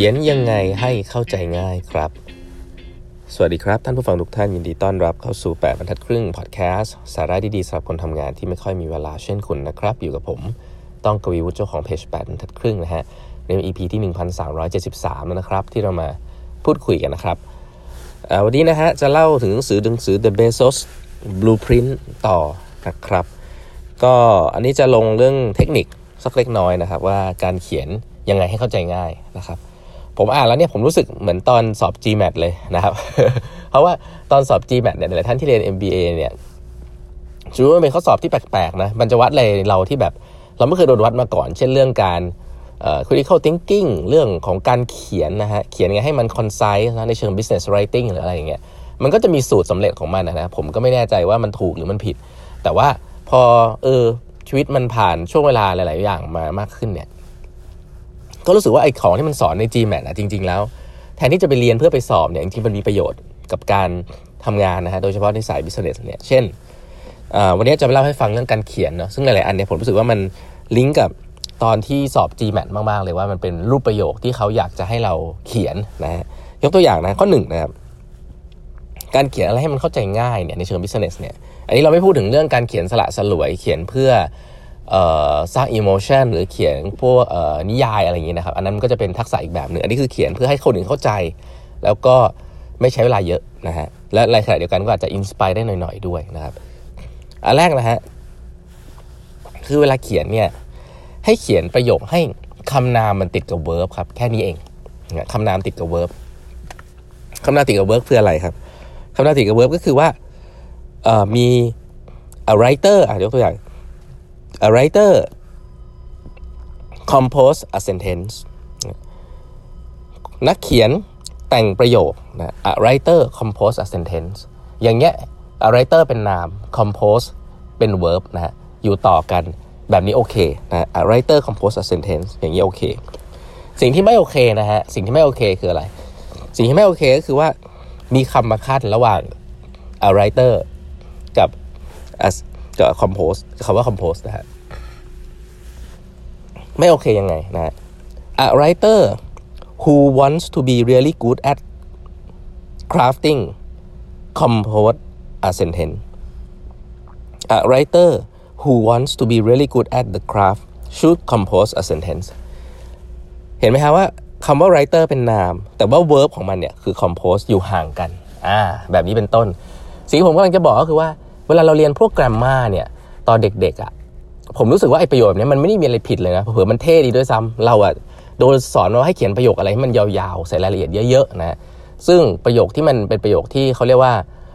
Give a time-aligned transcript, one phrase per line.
[0.00, 2.10] ขียนยังไงให้เข้าใจง่ายครับ
[3.34, 10.40] สวัสดีครับ ท่านผู้ฟังทุกท่านยินดีต้อนรับเข้าสู่ 8บรรทัดครึ่งพอดแคสต์สาระดีๆสำหรับคนทำงานที่ไม่ค่อยมีเวลาเช่นคุณนะครับ อยู่กับผม
[11.04, 13.02] ต้องกวีวุฒิเจ้าของเพจ8บรรทัดครึ่งนะฮะ
[13.46, 14.00] ใน EP ที่
[14.64, 16.08] 1373 แล้วนะครับ ที่เรามา
[16.64, 17.36] พูดคุยกันนะครับ
[18.44, 20.76] วันนี้นะฮะจะเล่าถึงหนังสือหนังสือ The Bezos
[21.40, 21.90] Blueprint
[22.26, 22.38] ต่อ
[22.86, 23.24] นะครับ
[24.04, 24.14] ก็
[24.54, 25.86] อันนี้จะลงเรื่องเทคนิค
[26.24, 27.88] สักเล็กน้อยนะครับ ว่าการเขียน
[28.30, 29.60] ยังไงให้เข้าใจง่ายนะครับ
[30.18, 32.94] ผมอ่านแล้วเนี่ยผมรู้สึกเหมือนตอนสอบ GMAT เลยนะครับ
[33.70, 33.92] เพราะว่า
[34.32, 36.32] ตอนสอบ GMAT เนี่ยหลายท่านที่เรียน MBA เนี่ย
[37.56, 40.12] ถือว่าเป็นข้อสอบที่แปลกๆนะมันจะวัดอะไรเราที่แบบ
[40.58, 42.20] เราไม่เคยโดนวัดมาก่อน เช่นเรื่องการ
[43.06, 48.60] critical thinking เรื่องของการเขียนนะฮะเขียนไงให้มัน concise นะในเชิง business writing หรืออะไรอย่างเงี้ย
[49.02, 52.16] มันก็จะมีสูตรสำเร็จของมันนะผมก็ไม่แน่ใจว่ามันถูกหรือมันผิด
[52.62, 52.88] แต่ว่า
[53.30, 53.40] พอ
[53.84, 54.04] เออ
[54.48, 57.08] ชีวิตมันผ่านช่วงเวลาหลาย ๆ อย่างมามากขึ้นเนี่ย
[58.46, 60.60] ก็รู้สึกว่าไอ้ของที่มันสอนใน GMAT อะจริง ๆ แล้ว
[61.16, 63.20] แทนที่จะไปเรียนเพื่อไปสอบเนี่ยจริงๆมันมีประโยชน์
[63.52, 63.88] กับการ
[64.44, 66.44] ทำงานนะฮะโดยเฉพาะในสาย business เนี่ยเช่น
[67.58, 70.18] วันนี้จะไปเล่าให้ฟังเรื่องการเขียนเนาะซึ่งหลายๆอันเนี่ยผมรู้สึกว่ามัน
[70.76, 71.10] ลิงก์กับ
[71.64, 75.14] ตอนที่สอบ GMAT มาก ๆ เลยว่ามันเป็นรูปประโยคที่เขาอยากจะให้เรา
[75.46, 76.24] เขียนนะฮะ
[76.62, 77.70] ยกตัวอย่างนะข้อหนึ่งนะครับ
[79.14, 81.34] การเขียนอะไรให้มันเข้าใจง่ายเนี่ยในเชิง business เนี่ย
[81.66, 84.10] อันนี้เราไม่พูดถึงเรื่องการเขียนสละสลวยเขียนเพื่อ
[85.54, 87.24] สร้าง emotion หรือเขียนพวก
[87.70, 91.10] นิยายอะไรอย่างนี้นะครับ อันนั้นก็จะเป็นทักษะอีกแบบหนึ่งอันนี้คือเขียนเพื่อให้คนอื่นเข้าใจ
[91.84, 92.16] แล้วก็
[92.80, 96.54] ไม่ใช้เวลาเยอะนะฮะและในขณะเดียวกันก็อาจจะ inspire ได้หน่อยๆด้วยนะครับ
[97.44, 97.98] อันแรกนะฮะ
[99.66, 100.48] คือเวลาเขียนเนี่ย
[101.24, 102.20] ให้เขียนประโยคให้
[102.72, 104.56] คำนามมันติดกับ verb ครับแค่นี้เอง
[105.32, 106.10] คำนามติดกับ verb
[107.44, 108.54] คำนามติดกับ verb คืออะไรครับ
[109.16, 110.08] คำนามติดกับ verb ก็คือว่า
[111.36, 111.46] มี
[112.52, 113.54] a writer อะยกตัวอย่าง
[114.66, 115.12] a writer
[117.12, 118.32] compose a sentence
[120.48, 120.90] นักเขียน
[121.50, 124.36] แต่งประโยคนะ a writer compose a sentence
[124.82, 125.14] อย่างเงี้ย
[125.66, 126.48] a writer เป็นนาม
[126.78, 127.26] compose
[127.78, 128.52] เป็น verb นะฮะ
[128.84, 129.42] อยู่ต่อกัน
[129.90, 130.36] แบบนี้โอเค
[130.70, 132.82] นะ a writer compose a sentence อย่างนี้โอเค
[133.80, 135.82] สิ่งที่ไม่โอเคนะฮะ สิ่งที่ไม่โอเคคืออะไร
[136.56, 137.48] สิ่งที่ไม่โอเคก็คือว่า
[138.14, 139.20] มีคำมาคัดระหว่าง
[140.08, 140.52] a writer
[141.38, 141.48] กับ
[142.28, 142.30] a
[142.80, 144.44] กับ compose คำว่า compose นะฮะ
[146.78, 147.74] ไม่โอเคยังไงนะ
[148.44, 149.00] a writer
[149.82, 151.58] who wants to be really good at
[152.92, 153.40] crafting
[154.40, 154.98] compose
[155.48, 155.96] a sentence
[157.56, 158.10] a writer
[158.62, 160.62] who wants to be really good at the craft
[160.96, 162.26] should compose a sentence
[163.60, 164.06] เห็นไหมครับว่า
[164.46, 168.10] คำว่า writer เป็นนาม แต่ว่า verb ของมันเนี่ยคือ compose อยู่ห่างกัน
[168.46, 168.60] อ่า
[168.92, 169.46] แบบนี้เป็นต้น
[170.08, 171.08] สิ่งที่ผมกำลังจะบอกก็คือว่า
[171.48, 172.86] เวลาเราเรียนพวกแกรมมาเนี่ย
[173.28, 173.90] ตอนเด็กๆอะ่ะ
[174.58, 177.92] ผมรู้สึกว่าไอ้ประโยคนี้มันไม่ได้มีอะไรผิดเลยนะเผื่อมันเท่ดีด้วยซ้ำเราอะ่ะ
[178.38, 181.56] โดนสอนว่าให้เขียนประโยคอะไรให้มันยาวๆใส่รายละเอียดเยอะๆนะ
[182.06, 184.12] ซึ่งประโยคที่มันเป็นประโยคที่เขาเรียกว่า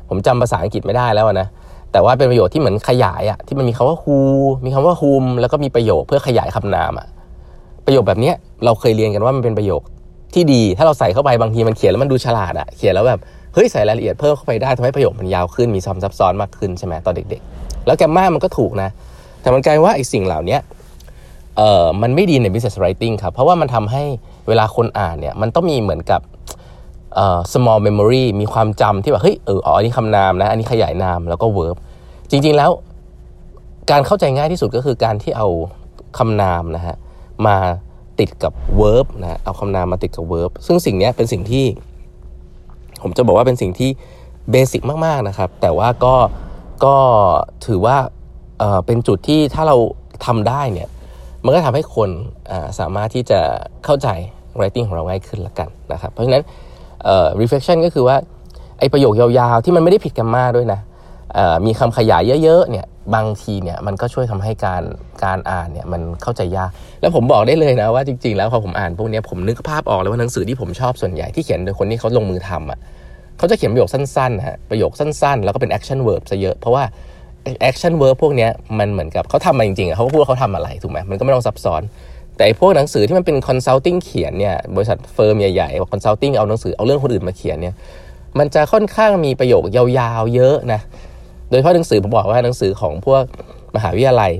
[0.09, 1.47] ผมจำภาษาอังกฤษไม่ได้แล้วนะ
[1.91, 4.17] แต่ว่าเป็นประโยคที่เหมือนขยายอะที่มันมีคำว่า who
[4.65, 7.07] มีคำว่า whom แล้วก็มีประโยคเพื่อขยายคำนามอะ
[7.85, 8.31] ประโยคแบบนี้
[8.65, 9.81] เราเคยเรียนกันว่ามันเป็นประโยค
[10.33, 13.19] ที่ดี ถ้าเราใส่เข้าไปบางทีมันเขียนแล้วมันดูฉลาดอะเขียนแล้วแบบ
[13.53, 18.89] เฮ้ยใส่รายละเอียดเพิ่มเข้าไปได้ทำให้ประโยคมันยาวขึ้นมีซ้ำซับซ้อนมากขึ้นใช่ไหมตอนเด็ก ๆ แล้วแกมมามันก็ถูกนะ
[19.41, 20.57] แต่มันกลายว่าไอ้สิ่งเหล่านี้
[21.57, 24.03] เอ่อมันไม่ดีใน business writing ครับ เพราะว่ามันทำให้
[24.47, 26.21] เวลาคนอ่านเนี่ยมันต้องมีเหมือนกับ
[27.15, 31.75] เอ่อ small memory มีความจำที่แบบเฮ้ยเอออ๋ออันนี้คำนามนะ อันนี้ขยายนามแล้วก็ verb
[32.31, 32.71] จริง ๆแล้ว
[33.91, 35.47] การเข้าใจง่ายที่สุดก็คือการที่เอา
[36.17, 36.95] คำนามนะฮะ
[37.47, 37.57] มา
[38.19, 41.65] ติดกับ verb นะเอาคำนามมาติดกับ verb ซึ่งสิ่งนี้เป็นสิ่งที่
[43.01, 43.89] ผมจะบอกว่าเป็นสิ่งที่
[44.51, 46.15] เบสิกมากๆนะครับ แต่ว่าก็
[46.85, 46.95] ก็
[47.65, 47.97] ถือว่า
[48.59, 49.77] เเป็นจุดที่ถ้าเรา
[50.25, 50.89] ทำได้เนี่ย
[51.43, 52.09] มันก็ทำให้คน
[52.79, 53.39] สามารถที่จะ
[53.85, 54.07] เข้าใจ
[54.57, 56.43] writing ของเราง่ายขึ้นละกันนะครับ เพราะฉะนั้น
[57.41, 58.17] reflection ก็คือว่า
[58.79, 60.79] ไอประโยคยาวๆ ที่มันไม่ได้ผิดกันมากด้วยนะ
[61.65, 62.85] มีคำขยายเยอะๆเนี่ย
[63.15, 64.83] บางทีเนี่ยมันก็ช่วยทำให้การ
[65.23, 66.71] การอ่านเนี่ยมันเข้าใจยาก
[67.01, 72.79] แล้วผมบอกได้เลยนะว่าจริง ๆ แล้วพอผมอ่านพวกนี้ผมนึกภาพออกเลยว่าหนังสือที่ผมชอบส่วนใหญ่ที่เขียนโดยคนที่เขาลงมือทำอะ
[73.37, 76.83] เขาจะเขียนประโยคสั้นๆฮะประโยคสั้นๆ แล้วก็เป็น action verb ซะเยอะ เพราะว่า
[77.69, 78.47] action verb พวกนี้
[78.79, 81.81] มันเหมือนกับเขาทำมาจริงๆเขาก็พูดเขาทำอะไรถูกไหมมันก็ไม่ต้องซับซ้อน
[82.37, 87.75] แต่พวกหนังสือที่มันเป็น consulting เขียนเนี่ยบริษัทเฟิร์มใหญ่ๆ consulting เอาหนังสือเอาเรื่องคนอื่นมาเขียนเนี่ย
[88.39, 90.81] มันจะค่อนข้างมีประโยคยาวๆ เยอะนะ
[91.51, 93.23] โดยเฉพาะหนังสือผมบอกว่าหนังสือของพวก
[93.75, 94.31] มหาวิทยาลัย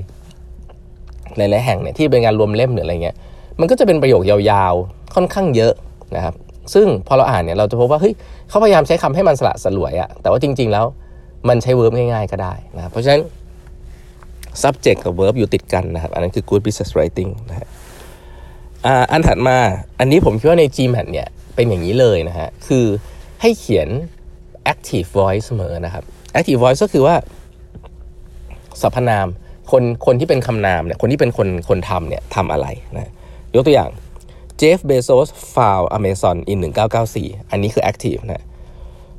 [1.36, 3.16] หลายๆแห่งเนี่ยที่เป็นงานรวมเล่มหรืออะไรเงี้ย
[3.60, 5.72] มันก็จะเป็นประโยคยาวๆ ค่อนข้างเยอะ
[6.16, 6.34] นะครับ
[6.74, 8.14] ซึ่งพอเราอ่านเนี่ยเราจะพบว่าเฮ้ย
[8.48, 10.84] เขาพยายามใช้คำให้มันสละสลวยอะแต่ว่าจริง ๆ แล้ว
[11.48, 13.20] มันใช้ verb ง่าย ๆ ก็ได้นะเพราะฉะนั้น
[14.62, 17.68] subject กับ verb อยู่ติดกันนะครับ อันนั้นคือ good business writing นะฮะ
[18.86, 19.56] อ่าอันถัดมา
[19.98, 22.84] อันนี้ผมคิดว่าใน GMAT เนี่ยเป็นอย่างนี้เลยนะฮะคือ
[23.40, 23.88] ให้เขียน
[24.72, 26.04] active voice เสมอนะครับ
[26.38, 27.16] active voice ก็คือว่า
[28.82, 29.26] สรรพนาม
[29.70, 33.10] คนคนที่เป็นคำนามเนี่ยคนที่เป็นคนคนทำเนี่ยทำอะไรนะ
[33.54, 33.90] ยกตัวอย่าง
[34.60, 36.58] Jeff Bezos found Amazon in
[37.04, 38.44] 1994อันนี้คือ active นะ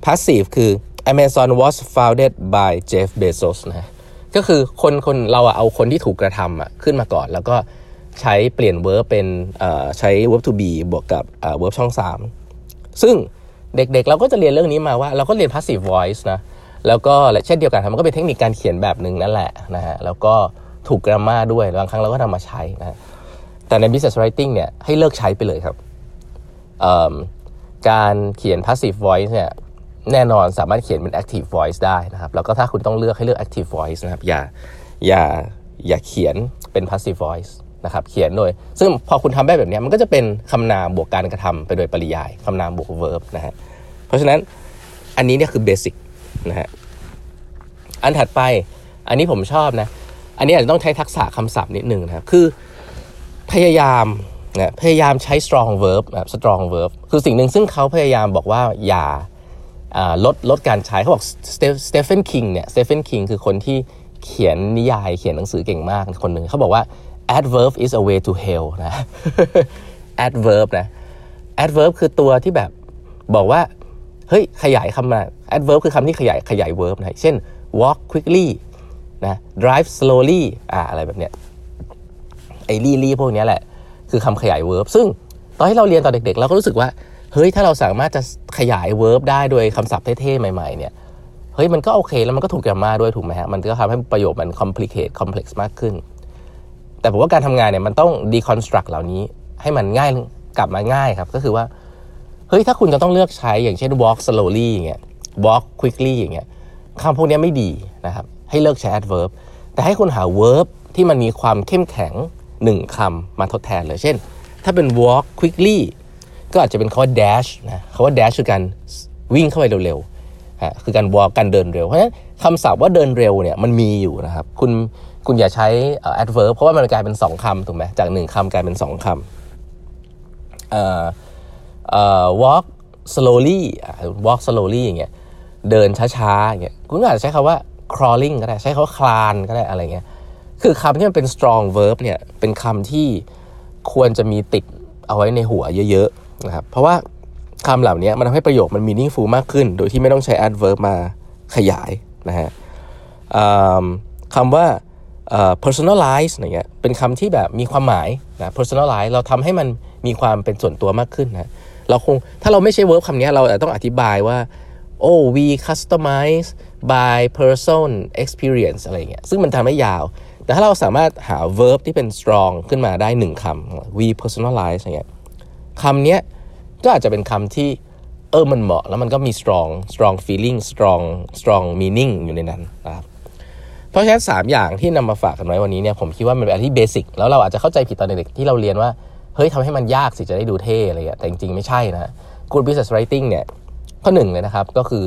[0.05, 0.71] passive คือ
[1.11, 3.87] Amazon was founded by Jeff Bezos นะ
[4.35, 7.55] ก็คือคนคนเราเอาคนที่ถูกกระทำอะขึ้นมาก่อน แล้วก็
[8.21, 9.27] ใช้เปลี่ยน verb เป็น
[9.99, 11.23] ใช้ verb to be บวกกับ
[11.61, 11.91] verb ช่อง
[12.41, 13.15] 3 ซึ่ง
[13.75, 16.39] เด็กๆ เราก็จะเรียนเรื่องนี้มาว่า เราก็เรียน passive voice นะ
[16.87, 17.15] แล้วก็
[17.45, 20.33] เช่นเดียวกันมันก็เป็นเทคนิคการเขียนแบบหนึ่งนั่นแหละนะฮะแล้วก็
[20.87, 22.97] ถูกกรามาด้วยบางครั้งเราก็นำมาใช้นะ
[23.67, 25.75] แต่ใน business writing เนี่ยให้เลิกใช้ไปเลยครับ
[27.89, 29.51] การเขียน passive voice เนี่ย
[30.11, 34.41] แน่นอนสามารถเขียนเป็น active voice ได้นะครับ แล้วก็ถ้าคุณต้องเลือกให้เลือก active voice นะครับอย่า
[35.07, 35.23] อย่า
[35.87, 36.35] อย่าเขียน
[36.73, 37.51] เป็น passive voice
[37.85, 43.53] นะครับเขียนโดย ซึ่งพอคุณทำแบบแบบนี้มันก็จะเป็นคำนามบวกการกระทำไปโดยปริยายคำนามบวก verb นะฮะ
[44.07, 44.39] เพราะฉะนั้น
[45.17, 45.93] อันนี้เนี่ยคือ basic
[46.49, 46.69] นะฮะ
[48.03, 48.41] อันถัดไป
[49.07, 49.87] อันนี้ผมชอบนะ
[50.37, 52.45] อันนี้อาจจะต้องใช้ทักษะคำศัพท์นิดนึงนะครับ คือ
[53.51, 54.05] พยายาม
[54.59, 59.05] นะพยายามใช้ strong verb นะ strong verb คือสิ่งหนึ่งซึ่งเขาพยายามบอกว่าอย่า
[60.25, 61.25] ลดลดการใช้เขาบอก
[61.87, 63.77] สเตเฟนคิงเนี่ยสเตเฟนคิงคือคนที่
[64.25, 66.83] เขียนนิยายเขียนหนังสือเก่งมากคนหนึ่งเขาบอกว่า
[67.37, 68.93] adverb is a way to hell นะ
[70.27, 70.87] adverb นะ
[71.63, 72.69] adverb คือตัวที่แบบ
[73.35, 73.61] บอกว่า
[74.29, 75.21] เฮ้ยขยายคำมา
[75.55, 77.35] adverb คือคำที่ขยายขยาย verb นะเช่น
[77.81, 78.47] walk quickly
[79.25, 80.41] นะ drive slowly
[80.73, 81.31] อ่าอะไรแบบเนี้ย
[82.65, 83.61] ไอ้ลี่ลี่พวกนี้แหละ
[84.11, 85.05] คือคำขยาย verb ซึ่ง
[85.59, 86.87] ตอนที่เราเรียนตอนเด็กๆ เราก็รู้สึกว่า
[87.33, 88.21] เฮ้ย ถ้าเราสามารถจะ
[88.57, 90.91] ขยาย verb ได้โดยคำศัพท์เท่ๆ ใหม่ๆ เนี่ย
[91.55, 95.93] เฮ้ย มันก็โอเค แล้วมันก็ถูกกรรมาด้วยถูกไหมฮะ มันก็ทำให้ประโยคมัน complicate complex มากขึ้น
[97.01, 99.21] แต่ผมว่าการทำงานเนี่ยมันต้อง deconstruct เหล่านี้
[99.61, 100.09] ให้มันง่าย
[100.57, 101.63] กลับมาง่ายครับ ก็คือว่า
[102.55, 105.01] ฮ้ยถ้าคุณจะต้องเลือกใช้อย่างเช่น walk slowly อย่างเงี้ย
[105.45, 106.47] walk quickly อย่างเงี้ย
[107.01, 107.69] คำพวกนี้ไม่ดี
[108.05, 109.29] นะครับ ให้เลิกใช้ adverb
[109.73, 110.65] แต่ให้คุณหา verb
[110.95, 112.13] ที่มันมีความเข้มแข็ง
[112.63, 114.15] หนึ่งคำมาทดแทนเลย เช่น
[114.63, 115.77] ถ้าเป็น walk quickly
[116.53, 118.61] ก็อาจจะเป็นคำว่า dash นะคำว่า dash คือการ
[119.35, 122.13] วิ่งเข้าไปเร็วๆฮะคือการ walk การเดินเร็ว เพราะฉะนั้น
[122.43, 124.71] คำศัพท์ว่าเดินเร็วเนี่ยมันมีอยู่นะครับ คุณ
[125.27, 125.67] คุณอย่าใช้
[126.23, 130.73] adverb เพราะว่ามันกลายเป็นสองคำถูกไหมจากหนึ่งคำกลายเป็นสองคำ
[131.89, 132.65] เอ่อ walk
[133.13, 133.61] slowly
[134.25, 135.11] walk slowly อย่างเงี้ย
[135.71, 137.57] เดินช้าๆอย่างเงี้ยคุณอาจจะใช้คำว่า
[137.93, 140.05] crawling ก็ได้ใช้คำว่าคลานก็ได้อะไรเงี้ย
[140.61, 143.07] คือคำที่มันเป็น strong verb เนี่ยเป็นคำที่
[143.93, 144.63] ควรจะมีติด
[145.07, 146.95] เอาไว้ในหัวเยอะๆนะครับเพราะว่า
[147.67, 150.95] คำเหล่านี้มันทำให้ประโยคมัน meaningful มากขึ้น โดยที่ไม่ต้องใช้ adverb มา
[151.55, 151.91] ขยาย
[152.29, 152.49] นะฮะ
[154.35, 154.65] คำว่า
[155.63, 158.09] personalize อย่างเงี้ยเป็นคำที่แบบมีความหมาย
[158.39, 159.67] นะ personalize เราทำให้มัน
[160.05, 161.49] มีความเป็นส่วนตัวมากขึ้นนะ
[161.89, 164.37] เราคงถ้าเราไม่ใช้ verb คำนี้เราต้องอธิบายว่า
[165.07, 166.49] oh we customize
[166.93, 167.89] by person
[168.23, 170.03] experience อะไรเงี้ยซึ่งมันทำให้ยาว
[170.45, 175.09] แต่ถ้าเราสามารถหา verb ที่เป็น strong ขึ้นมาได้หนึ่งคำ we personalize อย่างเงี้ย
[175.83, 176.17] คำนี้
[176.83, 177.69] ก็อาจจะเป็นคำที่
[178.31, 181.03] เออมันเหมาะแล้วมันก็มี strong strong feeling strong
[181.39, 183.05] strong meaning อยู่ในนั้นนะครับ
[183.89, 188.89] เพราะฉะนั้น 3 อย่างที่นำมาฝากกันไว้วันนี้เนี่ยผมคิดว่ามันเป็นอะไรที่เบสิกแล้วเราอาจจะเข้าใจผิดตอนเด็กที่เราเรียนว่า
[189.35, 192.11] เฮ้ยทำให้มันยากสิจะได้ดูเท่อะไรอย่างแต่จริงๆไม่ใช่นะ
[192.51, 193.45] Good Business Writing เนี่ย
[194.03, 195.05] ข้อหนึ่งเลยนะครับก็คือ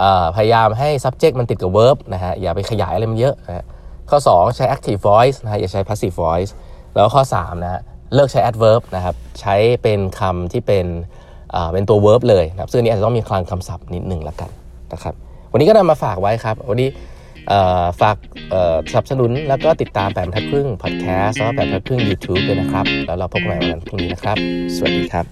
[0.00, 0.02] อ
[0.36, 3.64] พยายามให้ subject มันติดกับ verb นะฮะอย่าไปขยายอะไรมันเยอะนะ
[4.10, 6.50] ข้อ 2 ใช้ active voice นะฮะอย่าใช้ passive voice
[6.94, 7.80] แล้วข้อ3นะฮะ
[8.14, 10.86] เลิกใช้ adverb นะครับใช้เป็นคำที่เป็น
[11.72, 14.50] เป็นตัว verb เลยนะครับซึ่งนี้อาจจะต้องมีคลังคำศัพท์นิดหนึ่งละกัน
[14.92, 15.14] นะครับ
[15.52, 16.88] วันนี้ก็นำมาฝากไว้ครับ วันนี้
[18.00, 18.16] ฝาก
[18.90, 24.36] สนับสนุนแล้วก็ติดตามแปมทัดครึ่งพอดแคสต์แล้วก็แปมทัดครึ่ง YouTube ด้วยนะครับ แล้วเราพบกันใหม่วันพรุ่งนี้นะครับ
[24.76, 25.26] สวัสดีครับ